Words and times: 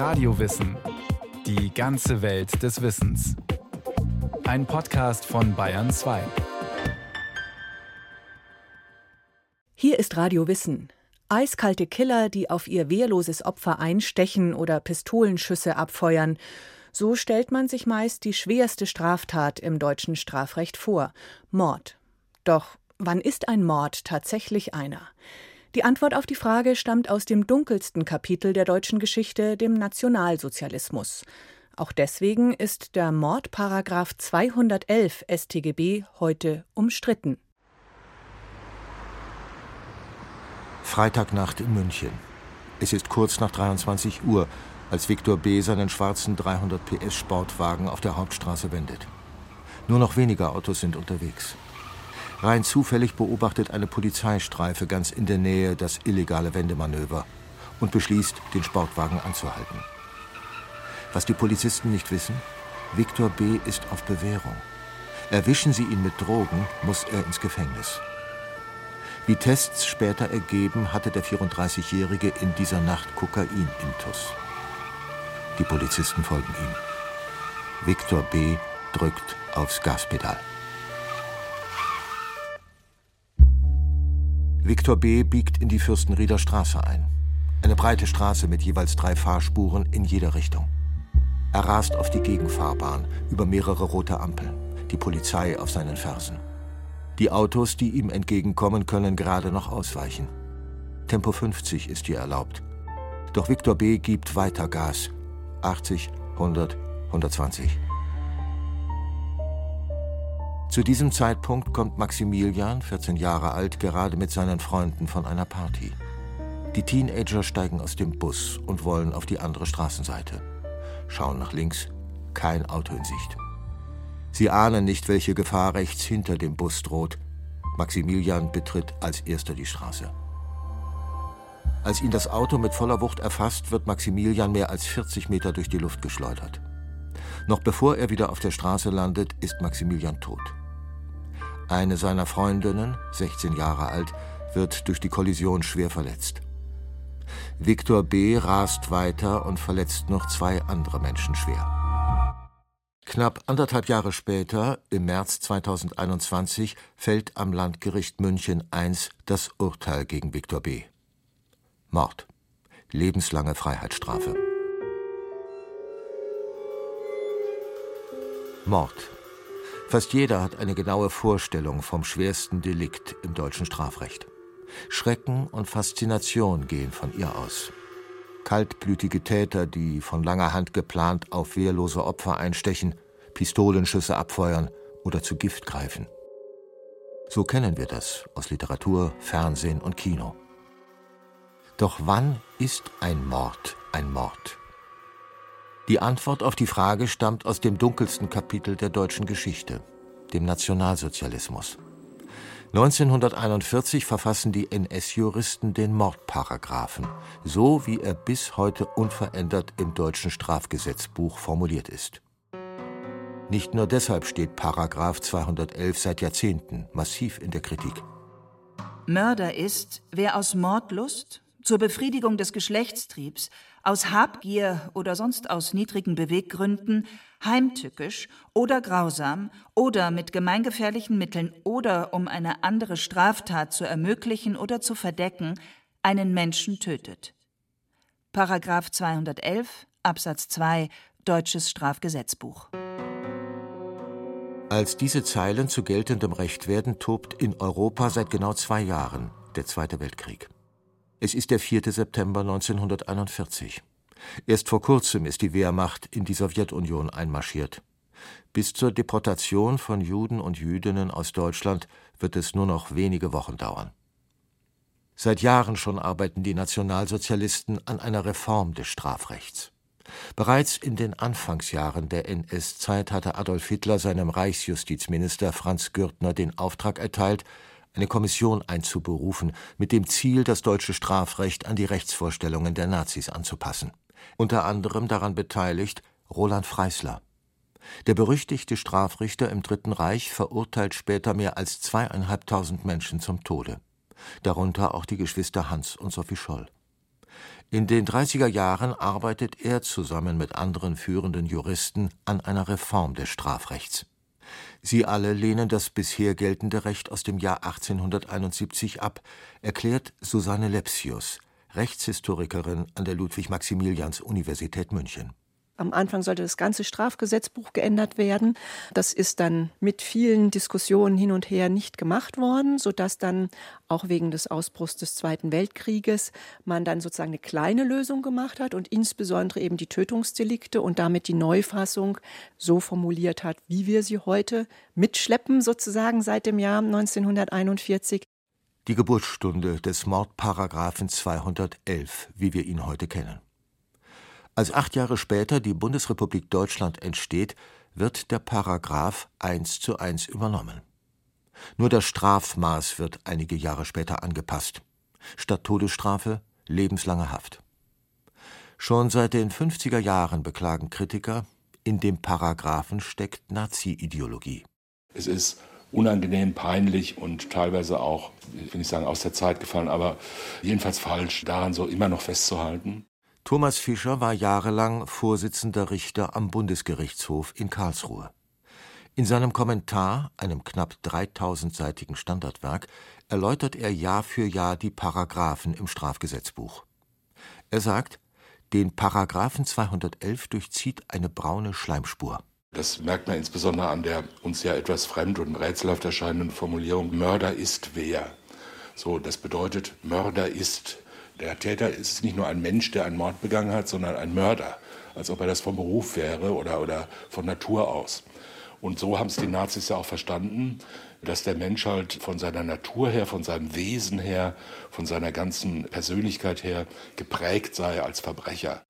Radiowissen. 0.00 0.78
Die 1.44 1.74
ganze 1.74 2.22
Welt 2.22 2.62
des 2.62 2.80
Wissens. 2.80 3.36
Ein 4.44 4.64
Podcast 4.64 5.26
von 5.26 5.54
Bayern 5.54 5.90
2. 5.90 6.22
Hier 9.74 9.98
ist 9.98 10.16
Radio 10.16 10.48
Wissen. 10.48 10.88
Eiskalte 11.28 11.86
Killer, 11.86 12.30
die 12.30 12.48
auf 12.48 12.66
ihr 12.66 12.88
wehrloses 12.88 13.44
Opfer 13.44 13.78
einstechen 13.78 14.54
oder 14.54 14.80
Pistolenschüsse 14.80 15.76
abfeuern. 15.76 16.38
So 16.92 17.14
stellt 17.14 17.52
man 17.52 17.68
sich 17.68 17.86
meist 17.86 18.24
die 18.24 18.32
schwerste 18.32 18.86
Straftat 18.86 19.60
im 19.60 19.78
deutschen 19.78 20.16
Strafrecht 20.16 20.78
vor: 20.78 21.12
Mord. 21.50 21.98
Doch 22.44 22.78
wann 22.96 23.20
ist 23.20 23.50
ein 23.50 23.62
Mord 23.62 24.06
tatsächlich 24.06 24.72
einer? 24.72 25.02
Die 25.76 25.84
Antwort 25.84 26.14
auf 26.14 26.26
die 26.26 26.34
Frage 26.34 26.74
stammt 26.74 27.08
aus 27.08 27.24
dem 27.24 27.46
dunkelsten 27.46 28.04
Kapitel 28.04 28.52
der 28.52 28.64
deutschen 28.64 28.98
Geschichte, 28.98 29.56
dem 29.56 29.74
Nationalsozialismus. 29.74 31.22
Auch 31.76 31.92
deswegen 31.92 32.52
ist 32.52 32.96
der 32.96 33.12
Mordparagraph 33.12 34.16
211 34.16 35.24
StGB 35.32 36.04
heute 36.18 36.64
umstritten. 36.74 37.38
Freitagnacht 40.82 41.60
in 41.60 41.72
München. 41.72 42.10
Es 42.80 42.92
ist 42.92 43.08
kurz 43.08 43.38
nach 43.38 43.52
23 43.52 44.24
Uhr, 44.24 44.48
als 44.90 45.08
Viktor 45.08 45.36
B. 45.36 45.60
seinen 45.60 45.88
schwarzen 45.88 46.34
300 46.34 46.84
PS 46.84 47.14
Sportwagen 47.14 47.88
auf 47.88 48.00
der 48.00 48.16
Hauptstraße 48.16 48.72
wendet. 48.72 49.06
Nur 49.86 50.00
noch 50.00 50.16
wenige 50.16 50.48
Autos 50.48 50.80
sind 50.80 50.96
unterwegs. 50.96 51.54
Rein 52.42 52.64
zufällig 52.64 53.14
beobachtet 53.14 53.70
eine 53.70 53.86
Polizeistreife 53.86 54.86
ganz 54.86 55.10
in 55.10 55.26
der 55.26 55.36
Nähe 55.36 55.76
das 55.76 56.00
illegale 56.04 56.54
Wendemanöver 56.54 57.26
und 57.80 57.90
beschließt, 57.90 58.34
den 58.54 58.64
Sportwagen 58.64 59.20
anzuhalten. 59.20 59.78
Was 61.12 61.26
die 61.26 61.34
Polizisten 61.34 61.90
nicht 61.92 62.10
wissen, 62.10 62.34
Viktor 62.94 63.28
B. 63.28 63.58
ist 63.66 63.82
auf 63.90 64.02
Bewährung. 64.04 64.56
Erwischen 65.30 65.72
sie 65.72 65.82
ihn 65.82 66.02
mit 66.02 66.14
Drogen, 66.18 66.66
muss 66.82 67.04
er 67.04 67.24
ins 67.26 67.40
Gefängnis. 67.40 68.00
Wie 69.26 69.36
Tests 69.36 69.86
später 69.86 70.30
ergeben, 70.30 70.92
hatte 70.92 71.10
der 71.10 71.22
34-Jährige 71.22 72.32
in 72.40 72.54
dieser 72.56 72.80
Nacht 72.80 73.14
Kokain-Intus. 73.16 74.32
Die 75.58 75.64
Polizisten 75.64 76.24
folgen 76.24 76.54
ihm. 76.58 77.86
Viktor 77.86 78.22
B. 78.22 78.56
drückt 78.92 79.36
aufs 79.54 79.80
Gaspedal. 79.82 80.40
Viktor 84.62 84.96
B. 84.96 85.22
biegt 85.22 85.58
in 85.58 85.70
die 85.70 85.78
Fürstenrieder 85.78 86.38
Straße 86.38 86.84
ein. 86.84 87.06
Eine 87.62 87.76
breite 87.76 88.06
Straße 88.06 88.46
mit 88.46 88.60
jeweils 88.62 88.94
drei 88.94 89.16
Fahrspuren 89.16 89.86
in 89.90 90.04
jeder 90.04 90.34
Richtung. 90.34 90.68
Er 91.52 91.60
rast 91.60 91.96
auf 91.96 92.10
die 92.10 92.20
Gegenfahrbahn 92.20 93.06
über 93.30 93.46
mehrere 93.46 93.84
rote 93.84 94.20
Ampeln, 94.20 94.52
die 94.90 94.98
Polizei 94.98 95.58
auf 95.58 95.70
seinen 95.70 95.96
Fersen. 95.96 96.38
Die 97.18 97.30
Autos, 97.30 97.78
die 97.78 97.88
ihm 97.88 98.10
entgegenkommen, 98.10 98.84
können 98.84 99.16
gerade 99.16 99.50
noch 99.50 99.72
ausweichen. 99.72 100.28
Tempo 101.06 101.32
50 101.32 101.88
ist 101.88 102.06
hier 102.06 102.18
erlaubt. 102.18 102.62
Doch 103.32 103.48
Viktor 103.48 103.74
B. 103.74 103.98
gibt 103.98 104.36
weiter 104.36 104.68
Gas. 104.68 105.10
80, 105.62 106.10
100, 106.34 106.76
120. 107.06 107.78
Zu 110.70 110.84
diesem 110.84 111.10
Zeitpunkt 111.10 111.74
kommt 111.74 111.98
Maximilian, 111.98 112.80
14 112.80 113.16
Jahre 113.16 113.54
alt, 113.54 113.80
gerade 113.80 114.16
mit 114.16 114.30
seinen 114.30 114.60
Freunden 114.60 115.08
von 115.08 115.26
einer 115.26 115.44
Party. 115.44 115.92
Die 116.76 116.84
Teenager 116.84 117.42
steigen 117.42 117.80
aus 117.80 117.96
dem 117.96 118.16
Bus 118.16 118.60
und 118.66 118.84
wollen 118.84 119.12
auf 119.12 119.26
die 119.26 119.40
andere 119.40 119.66
Straßenseite. 119.66 120.40
Schauen 121.08 121.40
nach 121.40 121.52
links, 121.52 121.88
kein 122.34 122.64
Auto 122.66 122.94
in 122.94 123.02
Sicht. 123.02 123.36
Sie 124.30 124.48
ahnen 124.48 124.84
nicht, 124.84 125.08
welche 125.08 125.34
Gefahr 125.34 125.74
rechts 125.74 126.04
hinter 126.04 126.38
dem 126.38 126.54
Bus 126.54 126.82
droht. 126.82 127.18
Maximilian 127.76 128.52
betritt 128.52 128.94
als 129.00 129.22
erster 129.22 129.54
die 129.54 129.66
Straße. 129.66 130.08
Als 131.82 132.00
ihn 132.00 132.12
das 132.12 132.28
Auto 132.28 132.58
mit 132.58 132.74
voller 132.74 133.00
Wucht 133.00 133.18
erfasst, 133.18 133.72
wird 133.72 133.88
Maximilian 133.88 134.52
mehr 134.52 134.70
als 134.70 134.86
40 134.86 135.30
Meter 135.30 135.52
durch 135.52 135.68
die 135.68 135.78
Luft 135.78 136.00
geschleudert. 136.00 136.60
Noch 137.48 137.58
bevor 137.58 137.96
er 137.96 138.08
wieder 138.10 138.30
auf 138.30 138.38
der 138.38 138.52
Straße 138.52 138.90
landet, 138.90 139.34
ist 139.40 139.60
Maximilian 139.60 140.20
tot. 140.20 140.54
Eine 141.70 141.96
seiner 141.96 142.26
Freundinnen, 142.26 142.96
16 143.12 143.54
Jahre 143.54 143.86
alt, 143.86 144.12
wird 144.54 144.88
durch 144.88 144.98
die 144.98 145.08
Kollision 145.08 145.62
schwer 145.62 145.88
verletzt. 145.88 146.40
Viktor 147.60 148.02
B. 148.02 148.36
rast 148.36 148.90
weiter 148.90 149.46
und 149.46 149.60
verletzt 149.60 150.10
noch 150.10 150.26
zwei 150.26 150.60
andere 150.62 150.98
Menschen 150.98 151.36
schwer. 151.36 152.50
Knapp 153.06 153.44
anderthalb 153.46 153.86
Jahre 153.86 154.10
später, 154.10 154.80
im 154.90 155.04
März 155.04 155.38
2021, 155.40 156.74
fällt 156.96 157.36
am 157.36 157.52
Landgericht 157.52 158.20
München 158.20 158.64
I 158.74 158.92
das 159.26 159.50
Urteil 159.56 160.04
gegen 160.06 160.34
Viktor 160.34 160.60
B. 160.60 160.82
Mord. 161.88 162.26
Lebenslange 162.90 163.54
Freiheitsstrafe. 163.54 164.34
Mord. 168.66 169.19
Fast 169.90 170.12
jeder 170.12 170.40
hat 170.40 170.54
eine 170.60 170.76
genaue 170.76 171.10
Vorstellung 171.10 171.82
vom 171.82 172.04
schwersten 172.04 172.60
Delikt 172.60 173.16
im 173.24 173.34
deutschen 173.34 173.66
Strafrecht. 173.66 174.28
Schrecken 174.88 175.48
und 175.48 175.68
Faszination 175.68 176.68
gehen 176.68 176.92
von 176.92 177.12
ihr 177.18 177.36
aus. 177.36 177.72
Kaltblütige 178.44 179.24
Täter, 179.24 179.66
die 179.66 180.00
von 180.00 180.22
langer 180.22 180.52
Hand 180.52 180.74
geplant 180.74 181.32
auf 181.32 181.56
wehrlose 181.56 182.04
Opfer 182.04 182.36
einstechen, 182.36 182.94
Pistolenschüsse 183.34 184.16
abfeuern 184.16 184.70
oder 185.02 185.24
zu 185.24 185.34
Gift 185.34 185.66
greifen. 185.66 186.06
So 187.28 187.42
kennen 187.42 187.76
wir 187.76 187.86
das 187.86 188.26
aus 188.36 188.50
Literatur, 188.50 189.12
Fernsehen 189.18 189.80
und 189.80 189.96
Kino. 189.96 190.36
Doch 191.78 191.98
wann 192.04 192.40
ist 192.60 192.92
ein 193.00 193.26
Mord 193.26 193.76
ein 193.90 194.12
Mord? 194.12 194.59
Die 195.90 195.98
Antwort 195.98 196.44
auf 196.44 196.54
die 196.54 196.68
Frage 196.68 197.08
stammt 197.08 197.46
aus 197.46 197.60
dem 197.60 197.76
dunkelsten 197.76 198.30
Kapitel 198.30 198.76
der 198.76 198.90
deutschen 198.90 199.26
Geschichte, 199.26 199.82
dem 200.32 200.44
Nationalsozialismus. 200.44 201.78
1941 202.72 204.06
verfassen 204.06 204.52
die 204.52 204.70
NS-Juristen 204.70 205.74
den 205.74 205.92
Mordparagraphen, 205.92 207.08
so 207.42 207.88
wie 207.88 208.00
er 208.00 208.14
bis 208.14 208.56
heute 208.56 208.86
unverändert 208.86 209.72
im 209.80 209.92
deutschen 209.92 210.30
Strafgesetzbuch 210.30 211.38
formuliert 211.38 211.88
ist. 211.88 212.22
Nicht 213.48 213.74
nur 213.74 213.88
deshalb 213.88 214.26
steht 214.26 214.54
Paragraph 214.54 215.20
211 215.20 215.98
seit 215.98 216.20
Jahrzehnten 216.20 216.86
massiv 216.92 217.40
in 217.40 217.50
der 217.50 217.62
Kritik. 217.62 218.00
Mörder 219.06 219.56
ist, 219.56 220.02
wer 220.12 220.36
aus 220.36 220.54
Mordlust, 220.54 221.42
zur 221.70 221.78
Befriedigung 221.78 222.36
des 222.36 222.52
Geschlechtstriebs, 222.52 223.48
aus 223.84 224.10
Habgier 224.10 224.90
oder 224.92 225.14
sonst 225.14 225.48
aus 225.50 225.72
niedrigen 225.72 226.16
Beweggründen, 226.16 227.06
heimtückisch 227.44 228.28
oder 228.52 228.80
grausam 228.80 229.52
oder 229.76 230.10
mit 230.10 230.32
gemeingefährlichen 230.32 231.16
Mitteln 231.16 231.54
oder 231.62 232.12
um 232.12 232.26
eine 232.26 232.64
andere 232.64 232.96
Straftat 232.96 233.72
zu 233.72 233.84
ermöglichen 233.84 234.56
oder 234.56 234.80
zu 234.80 234.96
verdecken, 234.96 235.60
einen 236.02 236.34
Menschen 236.34 236.80
tötet. 236.80 237.34
Paragraph 238.32 238.90
211 238.90 239.86
Absatz 240.02 240.48
2 240.48 240.88
Deutsches 241.24 241.70
Strafgesetzbuch. 241.70 242.70
Als 244.70 244.96
diese 244.96 245.22
Zeilen 245.22 245.68
zu 245.68 245.84
geltendem 245.84 246.32
Recht 246.32 246.66
werden, 246.66 246.98
tobt 246.98 247.40
in 247.40 247.54
Europa 247.60 248.10
seit 248.10 248.28
genau 248.28 248.54
zwei 248.54 248.80
Jahren 248.80 249.30
der 249.54 249.66
Zweite 249.66 250.00
Weltkrieg. 250.00 250.48
Es 251.22 251.34
ist 251.34 251.50
der 251.50 251.60
4. 251.60 251.82
September 251.92 252.40
1941. 252.40 253.82
Erst 254.46 254.70
vor 254.70 254.80
kurzem 254.80 255.26
ist 255.26 255.42
die 255.42 255.52
Wehrmacht 255.52 256.08
in 256.16 256.24
die 256.24 256.32
Sowjetunion 256.32 257.10
einmarschiert. 257.10 257.82
Bis 258.54 258.72
zur 258.72 258.90
Deportation 258.90 259.76
von 259.76 260.00
Juden 260.00 260.40
und 260.40 260.58
Jüdinnen 260.58 261.10
aus 261.10 261.32
Deutschland 261.32 261.88
wird 262.18 262.36
es 262.36 262.54
nur 262.54 262.64
noch 262.64 262.94
wenige 262.94 263.34
Wochen 263.34 263.58
dauern. 263.58 263.90
Seit 265.14 265.42
Jahren 265.42 265.76
schon 265.76 265.98
arbeiten 265.98 266.42
die 266.42 266.54
Nationalsozialisten 266.54 267.86
an 267.86 268.00
einer 268.00 268.24
Reform 268.24 268.72
des 268.72 268.86
Strafrechts. 268.86 269.72
Bereits 270.36 270.78
in 270.78 270.96
den 270.96 271.12
Anfangsjahren 271.12 272.08
der 272.08 272.30
NS-Zeit 272.30 273.12
hatte 273.12 273.34
Adolf 273.34 273.68
Hitler 273.68 273.98
seinem 273.98 274.30
Reichsjustizminister 274.30 275.52
Franz 275.52 275.92
Gürtner 275.92 276.32
den 276.32 276.56
Auftrag 276.56 276.98
erteilt, 276.98 277.44
eine 277.94 278.06
Kommission 278.06 278.62
einzuberufen, 278.62 279.52
mit 279.78 279.92
dem 279.92 280.06
Ziel, 280.06 280.44
das 280.44 280.62
deutsche 280.62 280.94
Strafrecht 280.94 281.66
an 281.66 281.76
die 281.76 281.84
Rechtsvorstellungen 281.84 282.74
der 282.74 282.86
Nazis 282.86 283.28
anzupassen. 283.28 283.92
Unter 284.36 284.64
anderem 284.64 285.08
daran 285.08 285.34
beteiligt 285.34 286.02
Roland 286.30 286.66
Freisler. 286.66 287.22
Der 288.06 288.14
berüchtigte 288.14 288.76
Strafrichter 288.76 289.50
im 289.50 289.62
Dritten 289.62 289.92
Reich 289.92 290.30
verurteilt 290.32 290.94
später 290.94 291.34
mehr 291.34 291.56
als 291.56 291.80
zweieinhalbtausend 291.80 292.84
Menschen 292.84 293.20
zum 293.20 293.42
Tode. 293.42 293.80
Darunter 294.42 294.94
auch 294.94 295.06
die 295.06 295.16
Geschwister 295.16 295.70
Hans 295.70 295.96
und 295.96 296.12
Sophie 296.12 296.36
Scholl. 296.36 296.66
In 297.70 297.86
den 297.86 298.04
30er 298.04 298.46
Jahren 298.46 298.92
arbeitet 298.92 299.60
er 299.60 299.80
zusammen 299.80 300.36
mit 300.36 300.56
anderen 300.56 300.96
führenden 300.96 301.46
Juristen 301.46 302.10
an 302.24 302.40
einer 302.40 302.68
Reform 302.68 303.14
des 303.14 303.28
Strafrechts. 303.28 304.06
Sie 304.82 305.04
alle 305.04 305.32
lehnen 305.32 305.68
das 305.68 305.90
bisher 305.90 306.34
geltende 306.34 306.84
Recht 306.84 307.10
aus 307.12 307.22
dem 307.22 307.38
Jahr 307.38 307.64
1871 307.64 309.02
ab, 309.02 309.20
erklärt 309.62 310.12
Susanne 310.20 310.68
Lepsius, 310.68 311.38
Rechtshistorikerin 311.74 312.86
an 312.94 313.04
der 313.04 313.14
Ludwig-Maximilians-Universität 313.14 314.92
München. 314.92 315.32
Am 315.80 315.94
Anfang 315.94 316.20
sollte 316.20 316.42
das 316.42 316.58
ganze 316.58 316.84
Strafgesetzbuch 316.84 317.72
geändert 317.72 318.18
werden. 318.18 318.58
Das 318.92 319.14
ist 319.14 319.40
dann 319.40 319.70
mit 319.80 320.02
vielen 320.02 320.50
Diskussionen 320.50 321.16
hin 321.16 321.32
und 321.32 321.48
her 321.48 321.70
nicht 321.70 321.96
gemacht 321.96 322.36
worden, 322.36 322.76
sodass 322.76 323.16
dann 323.16 323.48
auch 323.88 324.06
wegen 324.06 324.30
des 324.30 324.46
Ausbruchs 324.46 324.96
des 324.96 325.14
Zweiten 325.14 325.52
Weltkrieges 325.52 326.32
man 326.66 326.84
dann 326.84 327.00
sozusagen 327.00 327.30
eine 327.30 327.38
kleine 327.38 327.84
Lösung 327.84 328.20
gemacht 328.20 328.60
hat 328.60 328.74
und 328.74 328.88
insbesondere 328.88 329.60
eben 329.60 329.78
die 329.78 329.86
Tötungsdelikte 329.86 330.82
und 330.82 330.98
damit 330.98 331.28
die 331.28 331.34
Neufassung 331.34 332.18
so 332.58 332.78
formuliert 332.80 333.42
hat, 333.42 333.56
wie 333.66 333.86
wir 333.86 334.02
sie 334.02 334.18
heute 334.18 334.66
mitschleppen, 334.94 335.62
sozusagen 335.62 336.20
seit 336.20 336.44
dem 336.44 336.58
Jahr 336.58 336.80
1941. 336.82 338.24
Die 338.86 338.94
Geburtsstunde 338.94 339.80
des 339.80 340.04
Mordparagraphen 340.04 341.08
211, 341.08 342.28
wie 342.36 342.52
wir 342.52 342.66
ihn 342.66 342.84
heute 342.84 343.08
kennen. 343.08 343.40
Als 344.60 344.74
acht 344.74 344.94
Jahre 344.94 345.16
später 345.16 345.58
die 345.58 345.72
Bundesrepublik 345.72 346.50
Deutschland 346.50 347.02
entsteht, 347.02 347.56
wird 347.94 348.30
der 348.30 348.40
Paragraph 348.40 349.30
eins 349.38 349.80
zu 349.80 349.98
eins 349.98 350.26
übernommen. 350.26 350.82
Nur 351.78 351.88
das 351.88 352.04
Strafmaß 352.04 352.98
wird 352.98 353.20
einige 353.24 353.56
Jahre 353.56 353.86
später 353.86 354.22
angepasst. 354.22 354.82
Statt 355.38 355.64
Todesstrafe 355.64 356.42
lebenslange 356.66 357.32
Haft. 357.32 357.62
Schon 358.76 359.08
seit 359.08 359.32
den 359.32 359.50
50er 359.50 359.98
Jahren 359.98 360.42
beklagen 360.42 360.90
Kritiker, 360.90 361.46
in 361.82 361.98
dem 361.98 362.18
Paragraphen 362.18 363.00
steckt 363.00 363.50
Nazi-Ideologie. 363.50 364.64
Es 365.14 365.26
ist 365.26 365.58
unangenehm, 365.90 366.52
peinlich 366.52 367.16
und 367.16 367.48
teilweise 367.48 367.98
auch, 367.98 368.30
ich 368.62 368.74
will 368.74 368.80
nicht 368.80 368.90
sagen 368.90 369.06
aus 369.06 369.20
der 369.20 369.32
Zeit 369.32 369.58
gefallen, 369.58 369.88
aber 369.88 370.18
jedenfalls 370.60 370.98
falsch, 370.98 371.46
daran 371.46 371.72
so 371.72 371.86
immer 371.86 372.10
noch 372.10 372.20
festzuhalten. 372.20 373.06
Thomas 373.44 373.78
Fischer 373.78 374.20
war 374.20 374.32
jahrelang 374.32 375.06
Vorsitzender 375.06 375.90
Richter 375.90 376.36
am 376.36 376.50
Bundesgerichtshof 376.50 377.52
in 377.56 377.70
Karlsruhe. 377.70 378.30
In 379.16 379.26
seinem 379.26 379.52
Kommentar, 379.52 380.30
einem 380.36 380.62
knapp 380.62 380.96
3000-seitigen 381.04 382.16
Standardwerk, 382.16 382.86
erläutert 383.28 383.74
er 383.76 383.92
Jahr 383.92 384.22
für 384.22 384.44
Jahr 384.44 384.76
die 384.76 384.90
Paragraphen 384.90 385.74
im 385.74 385.86
Strafgesetzbuch. 385.86 386.84
Er 387.70 387.80
sagt, 387.80 388.20
den 388.72 388.94
Paragraphen 388.94 389.64
211 389.64 390.48
durchzieht 390.48 391.02
eine 391.08 391.28
braune 391.28 391.74
Schleimspur. 391.74 392.38
Das 392.72 393.00
merkt 393.00 393.26
man 393.26 393.36
insbesondere 393.36 393.88
an 393.88 394.04
der 394.04 394.22
uns 394.42 394.62
ja 394.62 394.74
etwas 394.74 395.06
fremd 395.06 395.40
und 395.40 395.56
rätselhaft 395.56 396.04
erscheinenden 396.04 396.52
Formulierung 396.52 397.16
Mörder 397.16 397.52
ist 397.52 397.90
wer. 397.94 398.32
So, 398.94 399.18
das 399.18 399.38
bedeutet, 399.38 399.94
Mörder 400.04 400.48
ist 400.48 400.98
der 401.40 401.58
Täter 401.58 401.90
ist 401.90 402.22
nicht 402.22 402.36
nur 402.36 402.46
ein 402.46 402.60
Mensch, 402.60 402.90
der 402.90 403.04
einen 403.04 403.16
Mord 403.16 403.40
begangen 403.40 403.72
hat, 403.72 403.88
sondern 403.88 404.16
ein 404.16 404.34
Mörder, 404.34 404.78
als 405.14 405.30
ob 405.30 405.40
er 405.40 405.46
das 405.46 405.60
vom 405.60 405.76
Beruf 405.76 406.16
wäre 406.16 406.54
oder, 406.54 406.80
oder 406.80 407.08
von 407.28 407.46
Natur 407.46 407.88
aus. 407.88 408.22
Und 408.80 408.98
so 408.98 409.18
haben 409.18 409.26
es 409.26 409.36
die 409.36 409.46
Nazis 409.46 409.88
ja 409.88 409.96
auch 409.96 410.06
verstanden, 410.06 410.78
dass 411.22 411.42
der 411.42 411.54
Mensch 411.54 411.84
halt 411.84 412.14
von 412.14 412.38
seiner 412.38 412.62
Natur 412.62 413.10
her, 413.10 413.26
von 413.26 413.42
seinem 413.42 413.74
Wesen 413.74 414.18
her, 414.18 414.54
von 414.90 415.04
seiner 415.04 415.32
ganzen 415.32 415.84
Persönlichkeit 415.84 416.64
her 416.64 416.86
geprägt 417.16 417.74
sei 417.74 418.02
als 418.02 418.20
Verbrecher. 418.20 418.82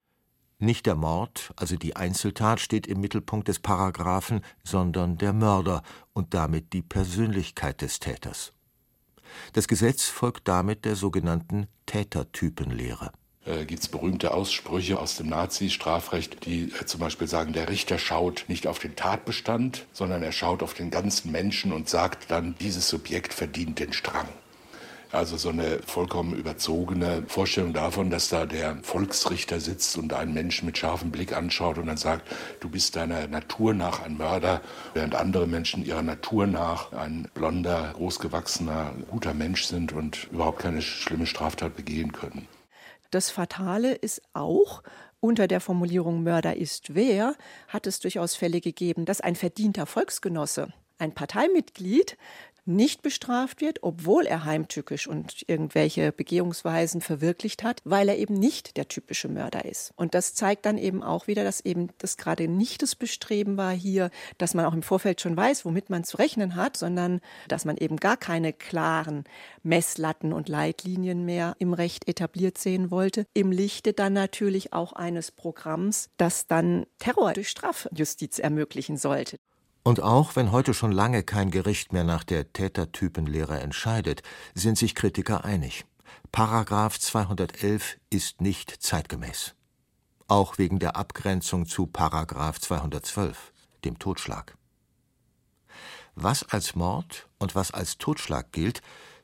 Nicht 0.59 0.87
der 0.87 0.95
Mord, 0.95 1.53
also 1.57 1.77
die 1.77 1.97
Einzeltat, 1.97 2.61
steht 2.61 2.87
im 2.87 3.01
Mittelpunkt 3.01 3.49
des 3.49 3.61
Paragraphen, 3.61 4.43
sondern 4.63 5.17
der 5.17 5.33
Mörder 5.33 5.83
und 6.13 6.35
damit 6.35 6.73
die 6.75 6.83
Persönlichkeit 6.83 7.81
des 7.81 7.99
Täters. 7.99 8.53
Das 9.53 9.69
Gesetz 9.69 10.05
folgt 10.05 10.49
damit 10.49 10.85
der 10.85 10.97
sogenannten 10.97 11.67
Tätertypenlehre. 11.87 13.13
Äh, 13.47 13.65
Gibt 13.65 13.83
es 13.83 13.89
berühmte 13.89 14.33
Aussprüche 14.33 14.99
aus 14.99 15.17
dem 15.17 15.29
Nazi-Strafrecht, 15.29 16.45
die 16.45 16.73
äh, 16.73 16.87
zum 16.87 17.01
Beispiel 17.01 17.27
sagen, 17.27 17.53
der 17.53 17.69
Richter 17.69 17.99
schaut 17.99 18.45
nicht 18.49 18.67
auf 18.67 18.79
den 18.79 18.97
Tatbestand, 18.97 19.87
sondern 19.93 20.23
er 20.23 20.33
schaut 20.33 20.63
auf 20.63 20.75
den 20.75 20.91
ganzen 20.91 21.33
Menschen 21.33 21.73
und 21.73 21.89
sagt 21.89 22.31
dann, 22.31 22.55
dieses 22.61 22.89
Subjekt 22.89 23.33
verdient 23.33 23.79
den 23.79 23.93
Strang. 23.93 24.29
Also 25.13 25.37
so 25.37 25.49
eine 25.49 25.81
vollkommen 25.85 26.35
überzogene 26.35 27.25
Vorstellung 27.27 27.73
davon, 27.73 28.11
dass 28.11 28.29
da 28.29 28.47
der 28.47 28.79
Volksrichter 28.83 29.59
sitzt 29.59 29.99
und 29.99 30.13
einen 30.13 30.33
Menschen 30.33 30.67
mit 30.67 30.79
scharfem 30.79 31.11
Blick 31.11 31.33
anschaut 31.37 31.79
und 31.79 31.87
dann 31.87 31.97
sagt, 31.97 32.31
du 32.61 32.69
bist 32.69 32.95
deiner 32.95 33.27
Natur 33.27 33.75
nach 33.75 34.03
ein 34.03 34.17
Mörder, 34.17 34.61
während 34.95 35.17
andere 35.17 35.49
Menschen 35.49 35.85
ihrer 35.85 36.03
Natur 36.03 36.47
nach 36.47 36.93
ein 36.93 37.29
blonder, 37.35 37.91
großgewachsener, 37.95 38.93
guter 39.11 39.35
Mensch 39.35 39.65
sind 39.65 39.93
und 39.93 40.29
überhaupt 40.31 40.61
keine 40.61 40.81
schlimme 40.81 41.27
Straftat 41.27 41.75
begehen 41.75 42.13
können. 42.13 42.47
Das 43.11 43.31
Fatale 43.31 43.95
ist 43.95 44.23
auch, 44.33 44.85
unter 45.19 45.49
der 45.49 45.61
Formulierung 45.61 46.23
Mörder 46.23 46.57
ist 46.57 46.95
wer, 46.95 47.35
hat 47.67 47.89
es 47.89 47.99
durchaus 47.99 48.37
Fälle 48.37 48.61
gegeben, 48.61 49.07
dass 49.07 49.21
ein 49.21 49.35
verdienter 49.35 49.87
Volksgenosse, 49.87 50.73
ein 50.99 51.13
Parteimitglied, 51.13 52.17
nicht 52.65 53.03
bestraft 53.03 53.61
wird, 53.61 53.83
obwohl 53.83 54.27
er 54.27 54.45
heimtückisch 54.45 55.07
und 55.07 55.45
irgendwelche 55.49 56.13
Begehungsweisen 56.13 57.01
verwirklicht 57.01 57.63
hat, 57.63 57.81
weil 57.85 58.09
er 58.09 58.19
eben 58.19 58.35
nicht 58.35 58.77
der 58.77 58.89
typische 58.89 59.29
Mörder 59.29 59.65
ist. 59.65 59.93
Und 59.97 60.15
das 60.15 60.35
zeigt 60.35 60.67
dann 60.67 60.79
eben 60.79 61.03
auch 61.03 61.27
wieder, 61.27 61.45
dass 61.45 61.61
eben 61.61 61.89
das 61.99 62.17
gerade 62.17 62.49
nicht 62.49 62.83
das 62.83 62.95
Bestreben 62.95 63.57
war 63.57 63.73
hier, 63.73 64.11
dass 64.39 64.55
man 64.55 64.65
auch 64.65 64.75
im 64.75 64.83
Vorfeld 64.83 65.21
schon 65.21 65.37
weiß, 65.37 65.65
womit 65.65 65.91
man 65.91 66.05
zu 66.05 66.17
rechnen 66.17 66.57
hat, 66.57 66.77
sondern 66.77 67.21
dass 67.49 67.65
man 67.65 67.77
eben 67.77 67.97
gar 67.97 68.17
keine 68.17 68.53
klaren 68.53 69.25
Messlatten 69.63 70.33
und 70.33 70.49
Leitlinien 70.49 71.25
mehr 71.25 71.55
im 71.59 71.73
Recht 71.73 72.09
etabliert 72.09 72.59
sehen 72.59 72.91
wollte. 72.91 73.27
Im 73.35 73.53
Lichte 73.53 73.93
dann 73.93 74.13
natürlich 74.13 74.73
auch 74.73 74.93
eines 74.93 75.31
Programms, 75.31 76.11
das 76.17 76.47
dann 76.47 76.87
Terror 76.99 77.33
durch 77.33 77.49
Strafjustiz 77.49 78.39
ermöglichen 78.39 78.97
sollte. 78.97 79.39
Und 79.83 80.03
auch 80.03 80.37
wenn 80.37 80.53
heute 80.53 80.75
schon 80.75 80.93
lange 80.93 81.23
kein 81.23 81.51
Gericht 81.51 81.93
mehr 81.93 82.05
nach 82.05 82.25
der 82.25 82.53
Tätertypenlehre 82.53 83.61
entscheidet, 83.61 84.23
sind 84.55 84.77
sich 84.77 84.95
Kritiker 84.95 85.45
einig. 85.45 85.85
Paragraph 86.33 86.99
211 86.99 87.99
ist 88.11 88.41
nicht 88.41 88.71
zeitgemäß. 88.83 89.55
Auch 90.29 90.59
wegen 90.59 90.79
der 90.79 90.97
Abgrenzung 90.97 91.67
zu 91.67 91.87
Paragraph 91.87 92.61
212, 92.61 93.53
dem 93.85 93.99
Totschlag. 93.99 94.57
Was 96.15 96.49
als 96.49 96.75
Mord 96.77 97.29
und 97.39 97.55
was 97.55 97.73
als 97.73 97.99
Totschlag 97.99 98.53
gilt, 98.53 98.83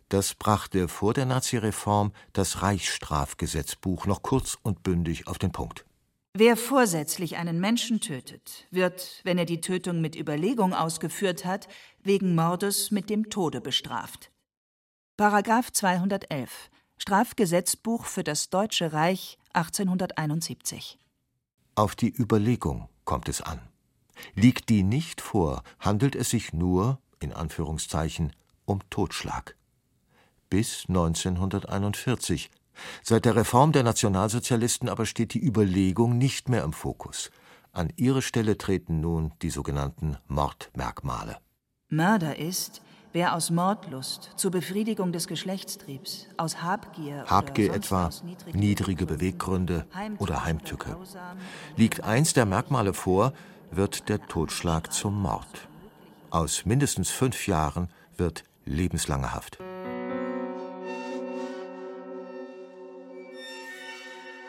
das 0.08 0.34
brachte 0.34 0.88
vor 0.88 1.14
der 1.14 1.26
Nazireform 1.26 2.12
das 2.32 2.62
Reichsstrafgesetzbuch 2.62 4.06
noch 4.06 4.22
kurz 4.22 4.58
und 4.62 4.82
bündig 4.82 5.26
auf 5.26 5.38
den 5.38 5.52
Punkt. 5.52 5.85
Wer 6.38 6.58
vorsätzlich 6.58 7.38
einen 7.38 7.60
Menschen 7.60 7.98
tötet, 7.98 8.66
wird, 8.70 9.22
wenn 9.24 9.38
er 9.38 9.46
die 9.46 9.62
Tötung 9.62 10.02
mit 10.02 10.14
Überlegung 10.14 10.74
ausgeführt 10.74 11.46
hat, 11.46 11.66
wegen 12.02 12.34
Mordes 12.34 12.90
mit 12.90 13.08
dem 13.08 13.30
Tode 13.30 13.62
bestraft. 13.62 14.30
Paragraph 15.16 15.72
211 15.72 16.68
Strafgesetzbuch 16.98 18.04
für 18.04 18.22
das 18.22 18.50
Deutsche 18.50 18.92
Reich 18.92 19.38
1871. 19.54 20.98
Auf 21.74 21.96
die 21.96 22.14
Überlegung 22.14 22.90
kommt 23.06 23.30
es 23.30 23.40
an. 23.40 23.58
Liegt 24.34 24.68
die 24.68 24.82
nicht 24.82 25.22
vor, 25.22 25.62
handelt 25.80 26.14
es 26.14 26.28
sich 26.28 26.52
nur, 26.52 27.00
in 27.18 27.32
Anführungszeichen, 27.32 28.36
um 28.66 28.80
Totschlag. 28.90 29.56
Bis 30.50 30.84
1941 30.86 32.50
Seit 33.02 33.24
der 33.24 33.36
Reform 33.36 33.72
der 33.72 33.82
Nationalsozialisten 33.82 34.88
aber 34.88 35.06
steht 35.06 35.34
die 35.34 35.44
Überlegung 35.44 36.18
nicht 36.18 36.48
mehr 36.48 36.64
im 36.64 36.72
Fokus. 36.72 37.30
An 37.72 37.92
ihre 37.96 38.22
Stelle 38.22 38.56
treten 38.56 39.00
nun 39.00 39.32
die 39.42 39.50
sogenannten 39.50 40.16
Mordmerkmale. 40.28 41.36
Mörder 41.88 42.38
ist, 42.38 42.80
wer 43.12 43.34
aus 43.34 43.50
Mordlust 43.50 44.30
zur 44.36 44.50
Befriedigung 44.50 45.12
des 45.12 45.26
Geschlechtstriebs, 45.26 46.26
aus 46.36 46.62
Habgier, 46.62 47.24
Habgier 47.26 47.72
etwa, 47.72 48.10
niedrige 48.52 49.06
Beweggründe 49.06 49.86
oder 50.18 50.44
Heimtücke. 50.44 50.96
Liegt 51.76 52.02
eins 52.02 52.32
der 52.32 52.46
Merkmale 52.46 52.92
vor, 52.92 53.32
wird 53.70 54.08
der 54.08 54.26
Totschlag 54.26 54.92
zum 54.92 55.20
Mord. 55.20 55.68
Aus 56.30 56.66
mindestens 56.66 57.10
fünf 57.10 57.46
Jahren 57.46 57.88
wird 58.16 58.44
lebenslange 58.64 59.32
Haft. 59.32 59.58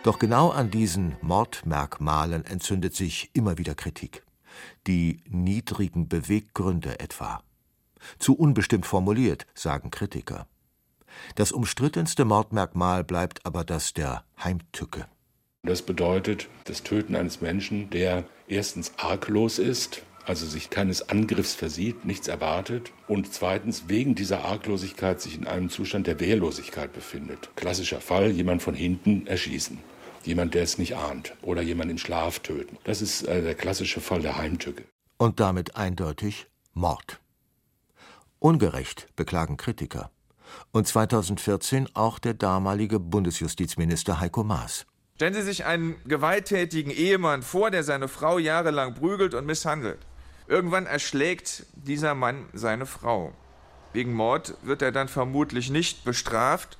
Doch 0.07 0.19
genau 0.19 0.51
an 0.51 0.71
diesen 0.71 1.17
Mordmerkmalen 1.19 2.45
entzündet 2.45 2.95
sich 2.95 3.29
immer 3.33 3.57
wieder 3.57 3.75
Kritik. 3.75 4.23
Die 4.87 5.17
niedrigen 5.27 6.07
Beweggründe 6.07 7.01
etwa. 7.01 7.43
Zu 8.17 8.33
unbestimmt 8.33 8.85
formuliert, 8.85 9.45
sagen 9.53 9.91
Kritiker. 9.91 10.47
Das 11.35 11.51
umstrittenste 11.51 12.23
Mordmerkmal 12.23 13.03
bleibt 13.03 13.45
aber 13.45 13.65
das 13.65 13.93
der 13.93 14.23
Heimtücke. 14.41 15.07
Das 15.63 15.81
bedeutet 15.81 16.47
das 16.63 16.83
Töten 16.83 17.13
eines 17.13 17.41
Menschen, 17.41 17.89
der 17.89 18.23
erstens 18.47 18.93
arglos 18.95 19.59
ist, 19.59 20.03
also 20.25 20.45
sich 20.45 20.69
keines 20.69 21.09
Angriffs 21.09 21.53
versieht, 21.53 22.05
nichts 22.05 22.29
erwartet 22.29 22.93
und 23.09 23.33
zweitens 23.33 23.89
wegen 23.89 24.15
dieser 24.15 24.45
Arglosigkeit 24.45 25.19
sich 25.19 25.37
in 25.37 25.47
einem 25.47 25.69
Zustand 25.69 26.07
der 26.07 26.21
Wehrlosigkeit 26.21 26.93
befindet. 26.93 27.49
Klassischer 27.57 27.99
Fall, 27.99 28.31
jemand 28.31 28.61
von 28.61 28.73
hinten 28.73 29.27
erschießen. 29.27 29.79
Jemand, 30.27 30.55
der 30.55 30.63
es 30.63 30.77
nicht 30.77 30.97
ahnt. 30.97 31.33
Oder 31.41 31.61
jemand 31.61 31.89
in 31.89 31.97
Schlaf 31.97 32.39
töten. 32.39 32.77
Das 32.83 33.01
ist 33.01 33.23
äh, 33.23 33.41
der 33.41 33.55
klassische 33.55 34.01
Fall 34.01 34.21
der 34.21 34.37
Heimtücke. 34.37 34.83
Und 35.17 35.39
damit 35.39 35.77
eindeutig 35.77 36.47
Mord. 36.73 37.21
Ungerecht, 38.39 39.07
beklagen 39.15 39.55
Kritiker. 39.55 40.11
Und 40.73 40.85
2014 40.85 41.87
auch 41.93 42.19
der 42.19 42.33
damalige 42.33 42.99
Bundesjustizminister 42.99 44.19
Heiko 44.19 44.43
Maas. 44.43 44.85
Stellen 45.15 45.33
Sie 45.33 45.41
sich 45.43 45.63
einen 45.63 45.95
gewalttätigen 46.03 46.91
Ehemann 46.91 47.41
vor, 47.41 47.71
der 47.71 47.85
seine 47.85 48.09
Frau 48.09 48.37
jahrelang 48.37 48.95
prügelt 48.95 49.33
und 49.33 49.45
misshandelt. 49.45 49.99
Irgendwann 50.47 50.87
erschlägt 50.87 51.65
dieser 51.73 52.15
Mann 52.15 52.47
seine 52.51 52.85
Frau. 52.85 53.31
Wegen 53.93 54.13
Mord 54.13 54.55
wird 54.61 54.81
er 54.81 54.91
dann 54.91 55.07
vermutlich 55.07 55.69
nicht 55.69 56.03
bestraft, 56.03 56.77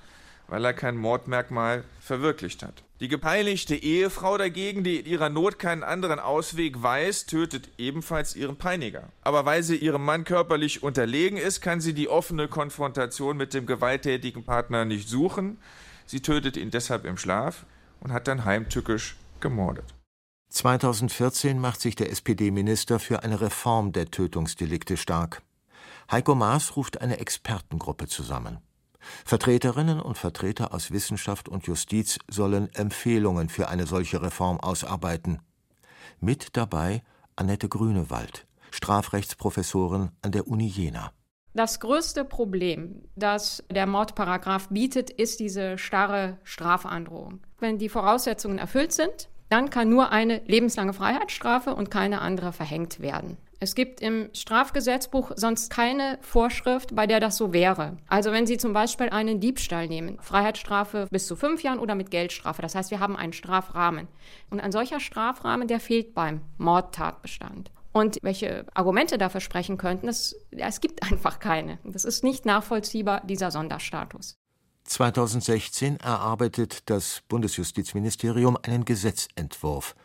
weil 0.50 0.66
er 0.66 0.74
kein 0.74 0.98
Mordmerkmal 0.98 1.86
verwirklicht 2.02 2.62
hat. 2.62 2.84
Die 3.00 3.10
gepeinigte 3.10 3.76
Ehefrau 3.76 4.40
dagegen, 4.40 4.84
die 4.84 4.98
in 4.98 5.06
ihrer 5.06 5.30
Not 5.30 5.60
keinen 5.60 5.84
anderen 5.84 6.20
Ausweg 6.20 6.82
weiß, 6.82 7.28
tötet 7.28 7.70
ebenfalls 7.78 8.36
ihren 8.36 8.56
Peiniger. 8.56 9.10
Aber 9.22 9.46
weil 9.46 9.62
sie 9.62 9.76
ihrem 9.76 10.04
Mann 10.04 10.24
körperlich 10.24 10.82
unterlegen 10.82 11.38
ist, 11.38 11.62
kann 11.62 11.80
sie 11.80 11.94
die 11.94 12.10
offene 12.10 12.48
Konfrontation 12.48 13.38
mit 13.38 13.54
dem 13.54 13.68
gewalttätigen 13.68 14.44
Partner 14.44 14.84
nicht 14.84 15.10
suchen. 15.10 15.60
Sie 16.08 16.22
tötet 16.22 16.58
ihn 16.58 16.72
deshalb 16.72 17.06
im 17.06 17.18
Schlaf 17.18 17.68
und 18.00 18.12
hat 18.12 18.28
dann 18.28 18.46
heimtückisch 18.46 19.16
gemordet. 19.42 19.86
2014 20.50 21.60
macht 21.60 21.82
sich 21.82 21.96
der 21.96 22.10
SPD-Minister 22.12 23.00
für 23.00 23.22
eine 23.22 23.42
Reform 23.42 23.92
der 23.92 24.10
Tötungsdelikte 24.10 24.98
stark. 24.98 25.44
Heiko 26.10 26.34
Maas 26.34 26.76
ruft 26.76 27.02
eine 27.02 27.20
Expertengruppe 27.20 28.08
zusammen. 28.08 28.58
Vertreterinnen 29.26 30.00
und 30.00 30.18
Vertreter 30.18 30.74
aus 30.74 30.92
Wissenschaft 30.92 31.50
und 31.50 31.68
Justiz 31.68 32.20
sollen 32.30 32.74
Empfehlungen 32.74 33.50
für 33.50 33.70
eine 33.70 33.86
solche 33.86 34.22
Reform 34.22 34.60
ausarbeiten. 34.60 35.40
Mit 36.20 36.58
dabei 36.58 37.04
Annette 37.36 37.70
Grünewald, 37.70 38.48
Strafrechtsprofessorin 38.72 40.10
an 40.22 40.32
der 40.32 40.48
Uni 40.48 40.68
Jena. 40.68 41.12
Das 41.54 41.80
größte 41.80 42.24
Problem, 42.24 43.02
das 43.16 43.64
der 43.72 43.88
Mordparagraph 43.88 44.70
bietet, 44.70 45.10
ist 45.10 45.40
diese 45.40 45.78
starre 45.78 46.38
Strafandrohung. 46.44 47.42
Wenn 47.60 47.80
die 47.80 47.90
Voraussetzungen 47.90 48.60
erfüllt 48.60 48.92
sind, 48.92 49.30
dann 49.50 49.70
kann 49.70 49.90
nur 49.90 50.12
eine 50.12 50.42
lebenslange 50.46 50.94
Freiheitsstrafe 50.94 51.74
und 51.74 51.90
keine 51.90 52.22
andere 52.22 52.54
verhängt 52.54 53.00
werden. 53.00 53.38
Es 53.60 53.74
gibt 53.74 54.02
im 54.02 54.30
Strafgesetzbuch 54.34 55.32
sonst 55.36 55.72
keine 55.72 56.20
Vorschrift, 56.22 56.96
bei 56.96 57.08
der 57.08 57.20
das 57.20 57.38
so 57.38 57.54
wäre. 57.54 57.98
Also 58.08 58.32
wenn 58.32 58.46
Sie 58.46 58.58
zum 58.58 58.74
Beispiel 58.74 59.10
einen 59.10 59.40
Diebstahl 59.40 59.88
nehmen, 59.88 60.20
Freiheitsstrafe 60.22 61.08
bis 61.10 61.26
zu 61.26 61.36
fünf 61.36 61.64
Jahren 61.64 61.80
oder 61.80 61.96
mit 61.96 62.12
Geldstrafe. 62.12 62.62
Das 62.62 62.76
heißt, 62.76 62.92
wir 62.92 63.00
haben 63.00 63.18
einen 63.18 63.34
Strafrahmen. 63.34 64.08
Und 64.52 64.60
ein 64.60 64.72
solcher 64.72 65.00
Strafrahmen, 65.00 65.68
der 65.68 65.80
fehlt 65.80 66.14
beim 66.14 66.42
Mordtatbestand. 66.58 67.72
Und 67.94 68.20
welche 68.22 68.68
Argumente 68.76 69.18
dafür 69.18 69.42
sprechen 69.42 69.78
könnten, 69.78 70.06
das, 70.06 70.36
es 70.52 70.80
gibt 70.80 71.02
einfach 71.12 71.40
keine. 71.40 71.80
Das 71.84 72.06
ist 72.06 72.24
nicht 72.24 72.46
nachvollziehbar, 72.46 73.22
dieser 73.26 73.50
Sonderstatus. 73.50 74.36
2016 74.84 76.00
erarbeitet 76.00 76.90
das 76.90 77.24
Bundesjustizministerium 77.28 78.58
einen 78.62 78.86
Gesetzentwurf 78.86 79.96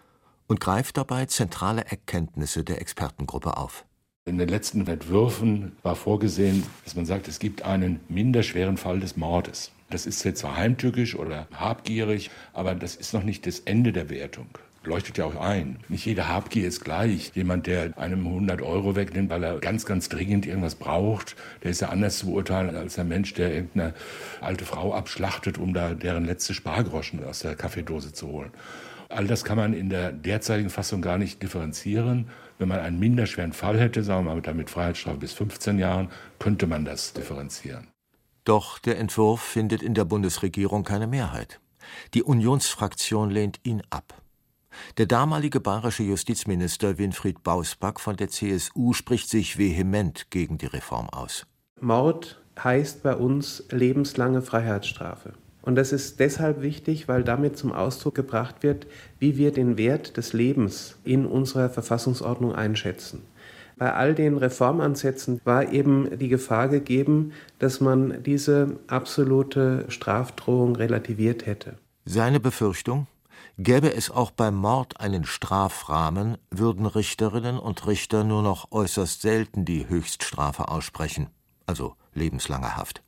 und 0.53 0.61
greift 0.61 0.99
dabei 0.99 1.25
zentrale 1.25 1.87
Erkenntnisse 1.87 2.63
der 2.63 2.79
Expertengruppe 2.83 3.57
auf. 3.57 3.87
In 4.27 4.37
den 4.37 4.51
letzten 4.51 4.87
Entwürfen 4.87 5.73
war 5.83 5.97
vorgesehen, 5.97 6.63
dass 6.85 6.95
man 6.95 7.07
sagt, 7.07 7.27
es 7.27 7.39
gibt 7.39 7.63
einen 7.63 8.01
minderschweren 8.11 8.77
Fall 8.77 9.01
des 9.01 9.17
Mordes. 9.17 9.73
Das 9.89 10.05
ist 10.05 10.23
jetzt 10.25 10.41
zwar 10.41 10.59
heimtückisch 10.59 11.17
oder 11.17 11.49
habgierig, 11.55 12.31
aber 12.53 12.75
das 12.75 12.97
ist 12.97 13.15
noch 13.15 13.23
nicht 13.23 13.47
das 13.47 13.61
Ende 13.61 13.93
der 13.93 14.11
Wertung 14.11 14.47
leuchtet 14.85 15.17
ja 15.17 15.27
auch 15.27 15.37
ein. 15.37 15.79
Nicht 15.89 16.07
jede 16.07 16.27
Habgier 16.27 16.67
ist 16.67 16.85
gleich. 16.85 17.31
Jemand, 17.37 17.69
der 17.69 17.97
einem 17.97 18.27
100 18.27 18.63
Euro 18.63 18.97
wegnimmt, 18.97 19.31
weil 19.31 19.45
er 19.45 19.61
ganz, 19.61 19.87
ganz 19.87 20.09
dringend 20.09 20.45
irgendwas 20.45 20.75
braucht, 20.75 21.37
der 21.63 21.71
ist 21.71 21.83
ja 21.83 21.91
anders 21.91 22.19
zu 22.19 22.27
beurteilen 22.27 22.75
als 22.75 22.99
ein 22.99 23.07
Mensch, 23.07 23.33
der 23.35 23.55
irgendeine 23.55 23.95
alte 24.41 24.65
Frau 24.65 24.93
abschlachtet, 24.93 25.57
um 25.57 25.73
da 25.73 25.95
deren 25.95 26.25
letzte 26.25 26.53
Spargroschen 26.53 27.23
aus 27.25 27.39
der 27.39 27.55
Kaffeedose 27.55 28.13
zu 28.13 28.27
holen. 28.27 28.51
All 29.13 29.27
das 29.27 29.45
kann 29.45 29.59
man 29.59 29.75
in 29.75 29.91
der 29.91 30.11
derzeitigen 30.13 30.71
Fassung 30.71 31.03
gar 31.03 31.19
nicht 31.19 31.43
differenzieren. 31.43 32.29
Wenn 32.59 32.69
man 32.69 32.81
einen 32.81 32.99
minderschweren 32.99 33.53
Fall 33.53 33.79
hätte, 33.79 34.03
sagen 34.03 34.25
wir 34.25 34.35
mal 34.35 34.41
damit 34.41 34.71
Freiheitsstrafe 34.71 35.19
bis 35.19 35.33
15 35.33 35.79
Jahren, 35.79 36.09
könnte 36.39 36.67
man 36.67 36.85
das 36.85 37.13
differenzieren. 37.13 37.89
Doch 38.45 38.79
der 38.79 38.99
Entwurf 38.99 39.41
findet 39.41 39.83
in 39.83 39.95
der 39.95 40.05
Bundesregierung 40.05 40.83
keine 40.83 41.07
Mehrheit. 41.07 41.61
Die 42.15 42.23
Unionsfraktion 42.23 43.31
lehnt 43.31 43.61
ihn 43.65 43.83
ab. 43.91 44.15
Der 44.97 45.07
damalige 45.07 45.61
bayerische 45.61 46.03
Justizminister 46.03 46.97
Winfried 46.97 47.43
Bausback 47.43 48.01
von 48.01 48.17
der 48.17 48.29
CSU 48.29 48.95
spricht 48.95 49.29
sich 49.29 49.59
vehement 49.59 50.31
gegen 50.31 50.57
die 50.57 50.67
Reform 50.67 51.11
aus. 51.11 51.47
Mord 51.81 52.41
heißt 52.59 53.03
bei 53.03 53.15
uns 53.15 53.65
lebenslange 53.71 54.41
Freiheitsstrafe. 54.41 55.35
Und 55.63 55.77
das 55.77 55.93
ist 55.93 56.21
deshalb 56.21 56.61
wichtig, 56.61 57.09
weil 57.09 57.23
damit 57.23 57.57
zum 57.57 57.73
Ausdruck 57.73 58.15
gebracht 58.15 58.63
wird, 58.63 58.87
wie 59.19 59.37
wir 59.37 59.53
den 59.53 59.79
Wert 59.79 60.17
des 60.17 60.33
Lebens 60.33 60.97
in 61.05 61.25
unserer 61.25 61.71
Verfassungsordnung 61.71 62.53
einschätzen. 62.55 63.23
Bei 63.79 63.95
all 63.95 64.15
den 64.15 64.37
Reformansätzen 64.37 65.41
war 65.45 65.73
eben 65.73 66.19
die 66.19 66.29
Gefahr 66.29 66.69
gegeben, 66.69 67.33
dass 67.59 67.81
man 67.81 68.23
diese 68.23 68.79
absolute 68.87 69.87
Strafdrohung 69.89 70.77
relativiert 70.77 71.47
hätte. 71.47 71.75
Seine 72.05 72.41
Befürchtung? 72.41 73.07
Gäbe 73.59 73.95
es 73.95 74.11
auch 74.11 74.31
beim 74.31 74.55
Mord 74.55 75.01
einen 75.01 75.25
Strafrahmen, 75.25 76.39
würden 76.51 76.87
Richterinnen 76.87 77.59
und 77.59 77.87
Richter 77.87 78.25
nur 78.25 78.43
noch 78.43 78.73
äußerst 78.73 79.21
selten 79.21 79.65
die 79.65 79.89
Höchststrafe 79.89 80.69
aussprechen, 80.69 81.29
also 81.67 81.95
lebenslange 82.15 82.77
Haft. 82.77 83.03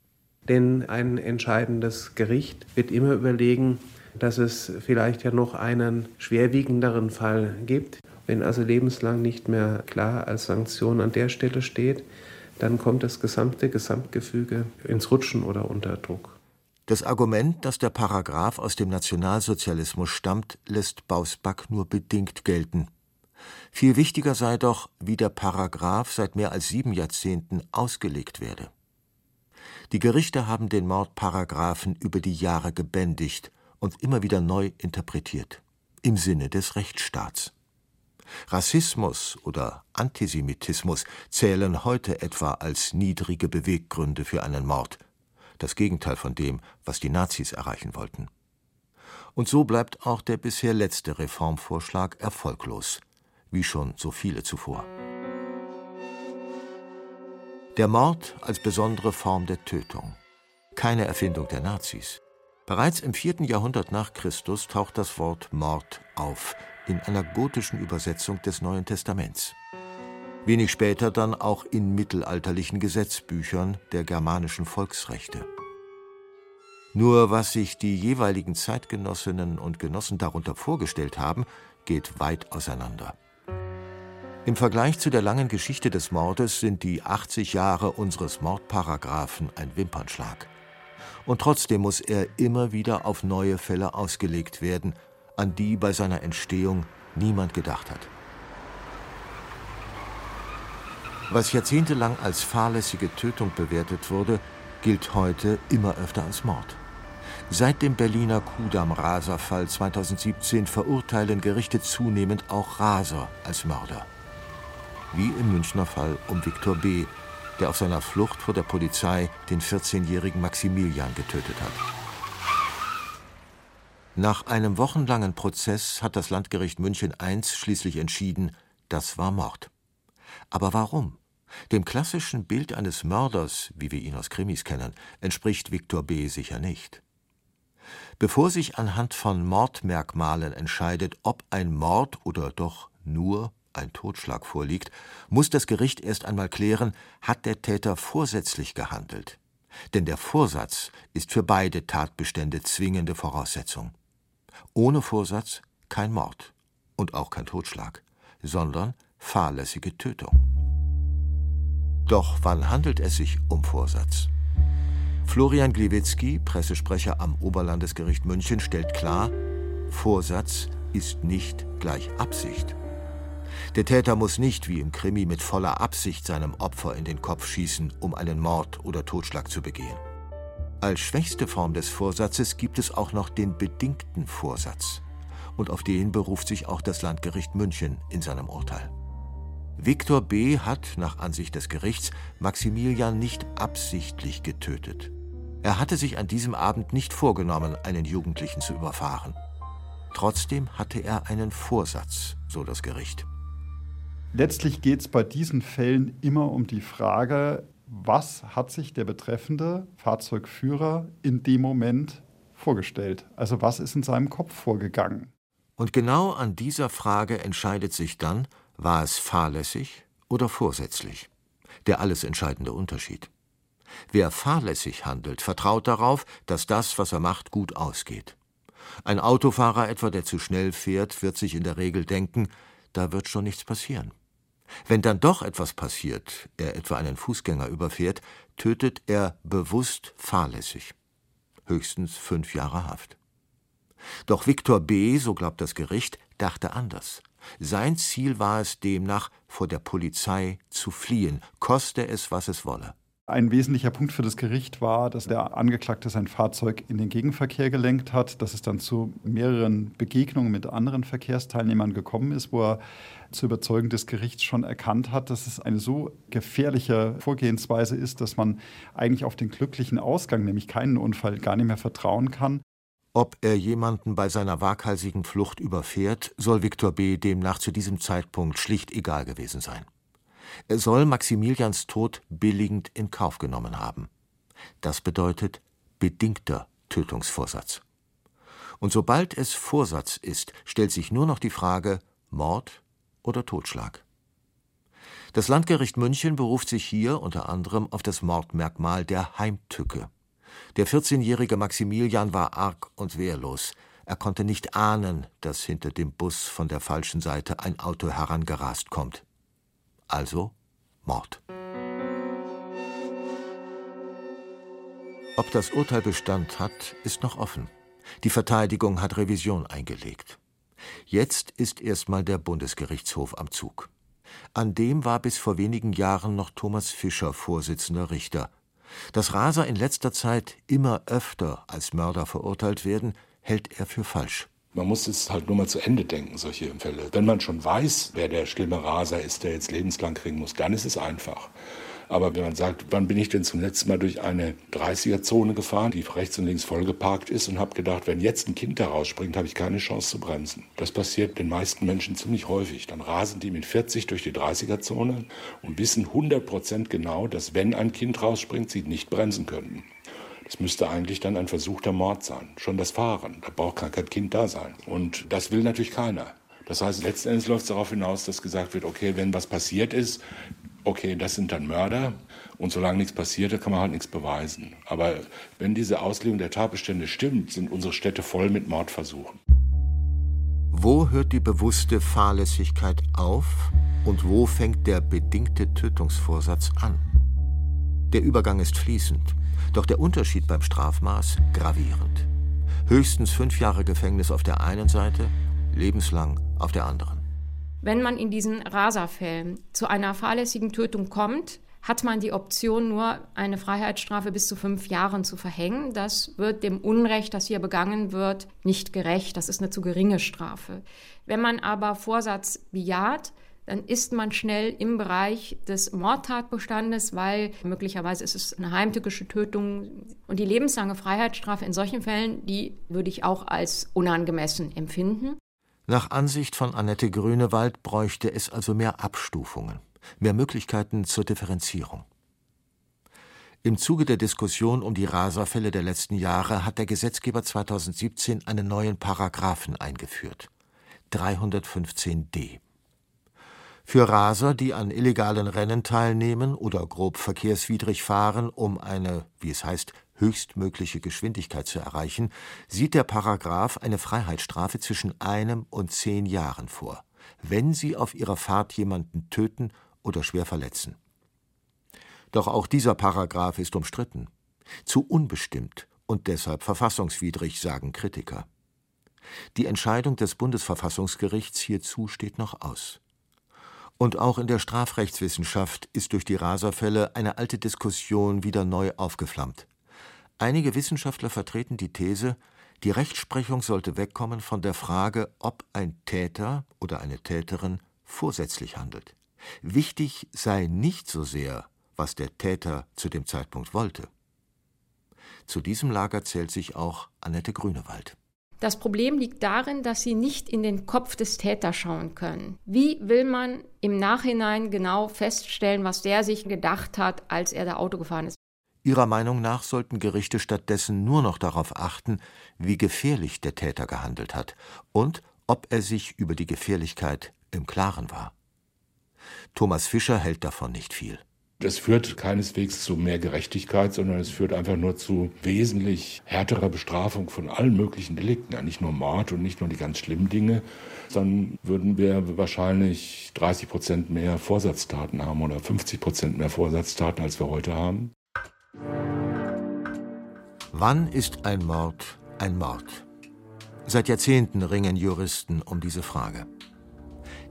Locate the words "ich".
343.17-343.29, 349.47-349.55, 423.09-423.25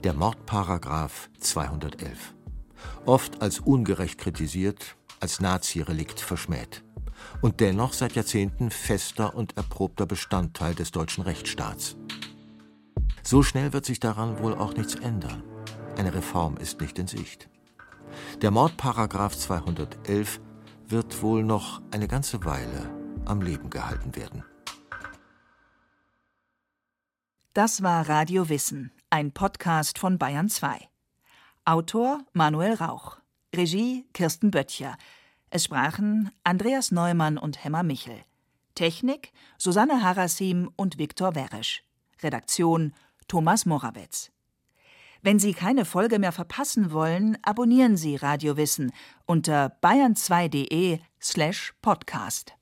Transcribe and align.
der 0.03 0.13
Mordparagraph 0.13 1.29
211. 1.39 2.33
Oft 3.05 3.41
als 3.41 3.59
ungerecht 3.59 4.17
kritisiert, 4.17 4.95
als 5.19 5.39
Nazi-Relikt 5.39 6.19
verschmäht. 6.19 6.83
Und 7.41 7.59
dennoch 7.59 7.93
seit 7.93 8.13
Jahrzehnten 8.13 8.71
fester 8.71 9.35
und 9.35 9.55
erprobter 9.57 10.05
Bestandteil 10.05 10.75
des 10.75 10.91
deutschen 10.91 11.23
Rechtsstaats. 11.23 11.95
So 13.23 13.43
schnell 13.43 13.71
wird 13.73 13.85
sich 13.85 13.99
daran 13.99 14.39
wohl 14.39 14.53
auch 14.53 14.73
nichts 14.73 14.95
ändern. 14.95 15.43
Eine 15.97 16.13
Reform 16.13 16.57
ist 16.57 16.81
nicht 16.81 16.99
in 16.99 17.07
Sicht. 17.07 17.49
Der 18.41 18.51
Mordparagraph 18.51 19.37
211 19.37 20.41
wird 20.87 21.21
wohl 21.21 21.43
noch 21.43 21.81
eine 21.91 22.07
ganze 22.07 22.43
Weile 22.45 22.89
am 23.25 23.41
Leben 23.41 23.69
gehalten 23.69 24.15
werden. 24.15 24.43
Das 27.53 27.83
war 27.83 28.09
Radio 28.09 28.49
Wissen, 28.49 28.91
ein 29.09 29.31
Podcast 29.31 29.99
von 29.99 30.17
Bayern 30.17 30.49
2. 30.49 30.92
Autor 31.65 32.19
Manuel 32.33 32.73
Rauch. 32.73 33.19
Regie 33.55 34.05
Kirsten 34.11 34.51
Böttcher. 34.51 34.97
Es 35.49 35.63
sprachen 35.63 36.29
Andreas 36.43 36.91
Neumann 36.91 37.37
und 37.37 37.63
Hemmer 37.63 37.83
Michel. 37.83 38.19
Technik 38.75 39.31
Susanne 39.57 40.03
Harasim 40.03 40.71
und 40.75 40.97
Viktor 40.97 41.35
Weresch. 41.35 41.85
Redaktion 42.21 42.93
Thomas 43.29 43.65
Morawetz. 43.65 44.29
Wenn 45.21 45.39
Sie 45.39 45.53
keine 45.53 45.85
Folge 45.85 46.19
mehr 46.19 46.33
verpassen 46.33 46.91
wollen, 46.91 47.37
abonnieren 47.43 47.95
Sie 47.95 48.17
Radio 48.17 48.57
Wissen 48.57 48.91
unter 49.25 49.77
bayern2.de 49.81 50.99
slash 51.21 51.73
podcast. 51.81 52.55